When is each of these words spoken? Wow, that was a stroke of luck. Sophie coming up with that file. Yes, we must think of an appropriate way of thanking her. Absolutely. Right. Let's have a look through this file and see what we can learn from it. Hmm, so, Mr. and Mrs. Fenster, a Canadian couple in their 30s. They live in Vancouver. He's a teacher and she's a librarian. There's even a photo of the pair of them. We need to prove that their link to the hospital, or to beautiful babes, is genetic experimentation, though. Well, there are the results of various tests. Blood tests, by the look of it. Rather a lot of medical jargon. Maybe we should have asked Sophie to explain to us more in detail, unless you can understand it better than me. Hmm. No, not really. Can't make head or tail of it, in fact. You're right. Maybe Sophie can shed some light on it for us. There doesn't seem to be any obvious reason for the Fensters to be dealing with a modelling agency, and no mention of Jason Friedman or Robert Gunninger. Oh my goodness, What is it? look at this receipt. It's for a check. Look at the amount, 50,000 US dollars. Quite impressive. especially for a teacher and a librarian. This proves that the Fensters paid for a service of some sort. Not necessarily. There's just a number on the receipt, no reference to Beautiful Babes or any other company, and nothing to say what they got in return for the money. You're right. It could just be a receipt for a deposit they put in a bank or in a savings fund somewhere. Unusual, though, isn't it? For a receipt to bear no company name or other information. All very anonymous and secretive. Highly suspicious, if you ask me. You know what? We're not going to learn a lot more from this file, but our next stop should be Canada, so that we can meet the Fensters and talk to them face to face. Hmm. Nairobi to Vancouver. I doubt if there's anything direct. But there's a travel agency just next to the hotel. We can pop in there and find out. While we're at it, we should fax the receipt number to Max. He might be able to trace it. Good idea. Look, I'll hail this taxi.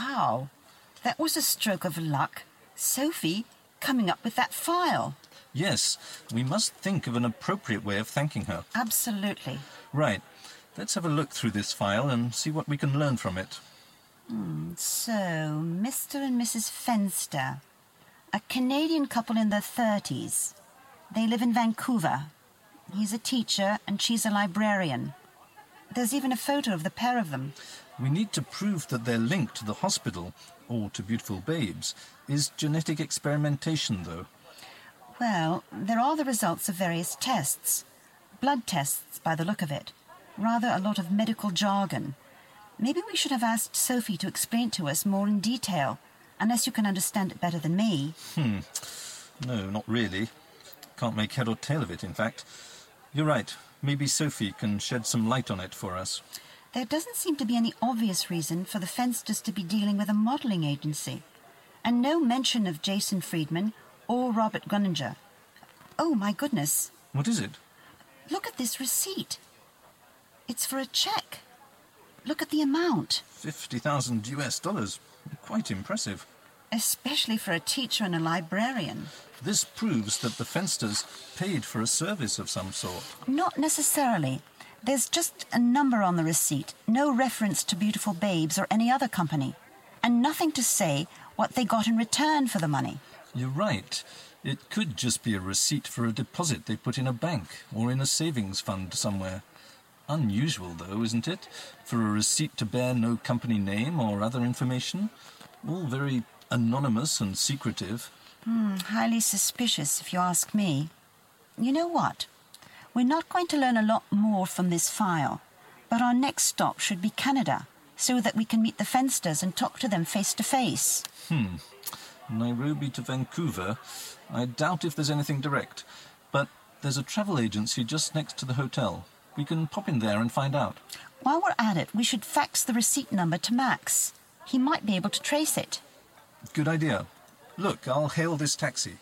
Wow, 0.00 0.48
that 1.02 1.18
was 1.18 1.36
a 1.36 1.42
stroke 1.42 1.84
of 1.84 1.98
luck. 1.98 2.44
Sophie 2.74 3.44
coming 3.80 4.08
up 4.08 4.24
with 4.24 4.34
that 4.36 4.54
file. 4.54 5.14
Yes, 5.52 5.98
we 6.32 6.42
must 6.42 6.72
think 6.74 7.06
of 7.06 7.16
an 7.16 7.24
appropriate 7.24 7.84
way 7.84 7.98
of 7.98 8.08
thanking 8.08 8.46
her. 8.46 8.64
Absolutely. 8.74 9.58
Right. 9.92 10.22
Let's 10.78 10.94
have 10.94 11.04
a 11.04 11.10
look 11.10 11.30
through 11.30 11.50
this 11.50 11.74
file 11.74 12.08
and 12.08 12.34
see 12.34 12.50
what 12.50 12.66
we 12.66 12.78
can 12.78 12.98
learn 12.98 13.18
from 13.18 13.36
it. 13.36 13.60
Hmm, 14.28 14.72
so, 14.76 15.12
Mr. 15.12 16.14
and 16.14 16.40
Mrs. 16.40 16.70
Fenster, 16.70 17.60
a 18.32 18.40
Canadian 18.48 19.06
couple 19.06 19.36
in 19.36 19.50
their 19.50 19.60
30s. 19.60 20.54
They 21.14 21.26
live 21.26 21.42
in 21.42 21.52
Vancouver. 21.52 22.26
He's 22.94 23.12
a 23.12 23.18
teacher 23.18 23.78
and 23.86 24.00
she's 24.00 24.24
a 24.24 24.30
librarian. 24.30 25.12
There's 25.94 26.14
even 26.14 26.32
a 26.32 26.36
photo 26.36 26.72
of 26.72 26.84
the 26.84 26.90
pair 26.90 27.18
of 27.18 27.30
them. 27.30 27.52
We 28.00 28.10
need 28.10 28.32
to 28.32 28.42
prove 28.42 28.86
that 28.88 29.04
their 29.04 29.18
link 29.18 29.52
to 29.54 29.64
the 29.64 29.74
hospital, 29.74 30.32
or 30.68 30.90
to 30.90 31.02
beautiful 31.02 31.40
babes, 31.40 31.94
is 32.28 32.52
genetic 32.56 33.00
experimentation, 33.00 34.04
though. 34.04 34.26
Well, 35.20 35.64
there 35.72 35.98
are 35.98 36.16
the 36.16 36.24
results 36.24 36.68
of 36.68 36.76
various 36.76 37.16
tests. 37.20 37.84
Blood 38.40 38.66
tests, 38.66 39.18
by 39.18 39.34
the 39.34 39.44
look 39.44 39.60
of 39.60 39.70
it. 39.70 39.92
Rather 40.38 40.68
a 40.68 40.80
lot 40.80 40.98
of 40.98 41.10
medical 41.10 41.50
jargon. 41.50 42.14
Maybe 42.78 43.02
we 43.06 43.16
should 43.16 43.32
have 43.32 43.42
asked 43.42 43.76
Sophie 43.76 44.16
to 44.16 44.28
explain 44.28 44.70
to 44.70 44.88
us 44.88 45.04
more 45.04 45.28
in 45.28 45.40
detail, 45.40 45.98
unless 46.38 46.66
you 46.66 46.72
can 46.72 46.86
understand 46.86 47.32
it 47.32 47.40
better 47.40 47.58
than 47.58 47.76
me. 47.76 48.14
Hmm. 48.34 48.60
No, 49.46 49.68
not 49.68 49.84
really. 49.86 50.28
Can't 50.96 51.16
make 51.16 51.32
head 51.34 51.48
or 51.48 51.56
tail 51.56 51.82
of 51.82 51.90
it, 51.90 52.02
in 52.02 52.14
fact. 52.14 52.44
You're 53.12 53.26
right. 53.26 53.54
Maybe 53.82 54.06
Sophie 54.06 54.52
can 54.52 54.78
shed 54.78 55.06
some 55.06 55.28
light 55.28 55.50
on 55.50 55.60
it 55.60 55.74
for 55.74 55.96
us. 55.96 56.22
There 56.74 56.84
doesn't 56.84 57.16
seem 57.16 57.36
to 57.36 57.44
be 57.44 57.56
any 57.56 57.74
obvious 57.82 58.30
reason 58.30 58.64
for 58.64 58.78
the 58.78 58.86
Fensters 58.86 59.42
to 59.42 59.52
be 59.52 59.62
dealing 59.62 59.96
with 59.96 60.08
a 60.08 60.14
modelling 60.14 60.62
agency, 60.64 61.22
and 61.84 62.00
no 62.00 62.20
mention 62.20 62.66
of 62.66 62.82
Jason 62.82 63.20
Friedman 63.20 63.72
or 64.06 64.32
Robert 64.32 64.68
Gunninger. 64.68 65.16
Oh 65.98 66.14
my 66.14 66.32
goodness, 66.32 66.90
What 67.12 67.26
is 67.26 67.40
it? 67.40 67.52
look 68.30 68.46
at 68.46 68.56
this 68.58 68.78
receipt. 68.78 69.38
It's 70.46 70.64
for 70.66 70.78
a 70.78 70.86
check. 70.86 71.40
Look 72.24 72.42
at 72.42 72.50
the 72.50 72.62
amount, 72.62 73.22
50,000 73.30 74.28
US 74.28 74.60
dollars. 74.60 75.00
Quite 75.42 75.70
impressive. 75.70 76.26
especially 76.72 77.36
for 77.36 77.50
a 77.52 77.58
teacher 77.60 78.04
and 78.04 78.14
a 78.14 78.20
librarian. 78.20 79.08
This 79.42 79.64
proves 79.64 80.18
that 80.18 80.36
the 80.36 80.44
Fensters 80.44 81.04
paid 81.36 81.64
for 81.64 81.80
a 81.80 81.86
service 81.86 82.38
of 82.38 82.50
some 82.50 82.72
sort. 82.72 83.02
Not 83.26 83.56
necessarily. 83.56 84.42
There's 84.82 85.08
just 85.08 85.46
a 85.52 85.58
number 85.58 86.02
on 86.02 86.16
the 86.16 86.24
receipt, 86.24 86.74
no 86.86 87.14
reference 87.14 87.64
to 87.64 87.76
Beautiful 87.76 88.14
Babes 88.14 88.58
or 88.58 88.66
any 88.70 88.90
other 88.90 89.08
company, 89.08 89.54
and 90.02 90.22
nothing 90.22 90.52
to 90.52 90.62
say 90.62 91.06
what 91.36 91.54
they 91.54 91.64
got 91.64 91.86
in 91.86 91.96
return 91.96 92.48
for 92.48 92.58
the 92.58 92.68
money. 92.68 92.98
You're 93.34 93.48
right. 93.48 94.02
It 94.42 94.70
could 94.70 94.96
just 94.96 95.22
be 95.22 95.34
a 95.34 95.40
receipt 95.40 95.86
for 95.86 96.06
a 96.06 96.12
deposit 96.12 96.66
they 96.66 96.76
put 96.76 96.96
in 96.96 97.06
a 97.06 97.12
bank 97.12 97.48
or 97.74 97.90
in 97.90 98.00
a 98.00 98.06
savings 98.06 98.60
fund 98.60 98.94
somewhere. 98.94 99.42
Unusual, 100.08 100.70
though, 100.70 101.02
isn't 101.02 101.28
it? 101.28 101.46
For 101.84 102.00
a 102.00 102.10
receipt 102.10 102.56
to 102.56 102.64
bear 102.64 102.94
no 102.94 103.16
company 103.22 103.58
name 103.58 104.00
or 104.00 104.22
other 104.22 104.40
information. 104.40 105.10
All 105.68 105.84
very 105.84 106.24
anonymous 106.50 107.20
and 107.20 107.36
secretive. 107.36 108.10
Highly 108.46 109.20
suspicious, 109.20 110.00
if 110.00 110.12
you 110.12 110.18
ask 110.18 110.54
me. 110.54 110.88
You 111.58 111.72
know 111.72 111.86
what? 111.86 112.26
We're 112.94 113.04
not 113.04 113.28
going 113.28 113.46
to 113.48 113.58
learn 113.58 113.76
a 113.76 113.82
lot 113.82 114.02
more 114.10 114.46
from 114.46 114.70
this 114.70 114.88
file, 114.88 115.40
but 115.88 116.02
our 116.02 116.14
next 116.14 116.44
stop 116.44 116.80
should 116.80 117.00
be 117.00 117.10
Canada, 117.10 117.66
so 117.96 118.20
that 118.20 118.34
we 118.34 118.44
can 118.44 118.62
meet 118.62 118.78
the 118.78 118.84
Fensters 118.84 119.42
and 119.42 119.54
talk 119.54 119.78
to 119.78 119.88
them 119.88 120.04
face 120.04 120.34
to 120.34 120.42
face. 120.42 121.04
Hmm. 121.28 121.56
Nairobi 122.28 122.90
to 122.90 123.02
Vancouver. 123.02 123.78
I 124.32 124.46
doubt 124.46 124.84
if 124.84 124.94
there's 124.94 125.10
anything 125.10 125.40
direct. 125.40 125.84
But 126.32 126.48
there's 126.82 126.96
a 126.96 127.02
travel 127.02 127.38
agency 127.38 127.84
just 127.84 128.14
next 128.14 128.38
to 128.38 128.44
the 128.44 128.54
hotel. 128.54 129.04
We 129.36 129.44
can 129.44 129.66
pop 129.66 129.88
in 129.88 129.98
there 129.98 130.20
and 130.20 130.30
find 130.32 130.54
out. 130.54 130.78
While 131.22 131.42
we're 131.42 131.54
at 131.58 131.76
it, 131.76 131.94
we 131.94 132.04
should 132.04 132.24
fax 132.24 132.64
the 132.64 132.72
receipt 132.72 133.12
number 133.12 133.38
to 133.38 133.54
Max. 133.54 134.12
He 134.46 134.58
might 134.58 134.86
be 134.86 134.96
able 134.96 135.10
to 135.10 135.20
trace 135.20 135.56
it. 135.56 135.80
Good 136.54 136.68
idea. 136.68 137.06
Look, 137.60 137.86
I'll 137.86 138.08
hail 138.08 138.36
this 138.38 138.56
taxi. 138.56 138.94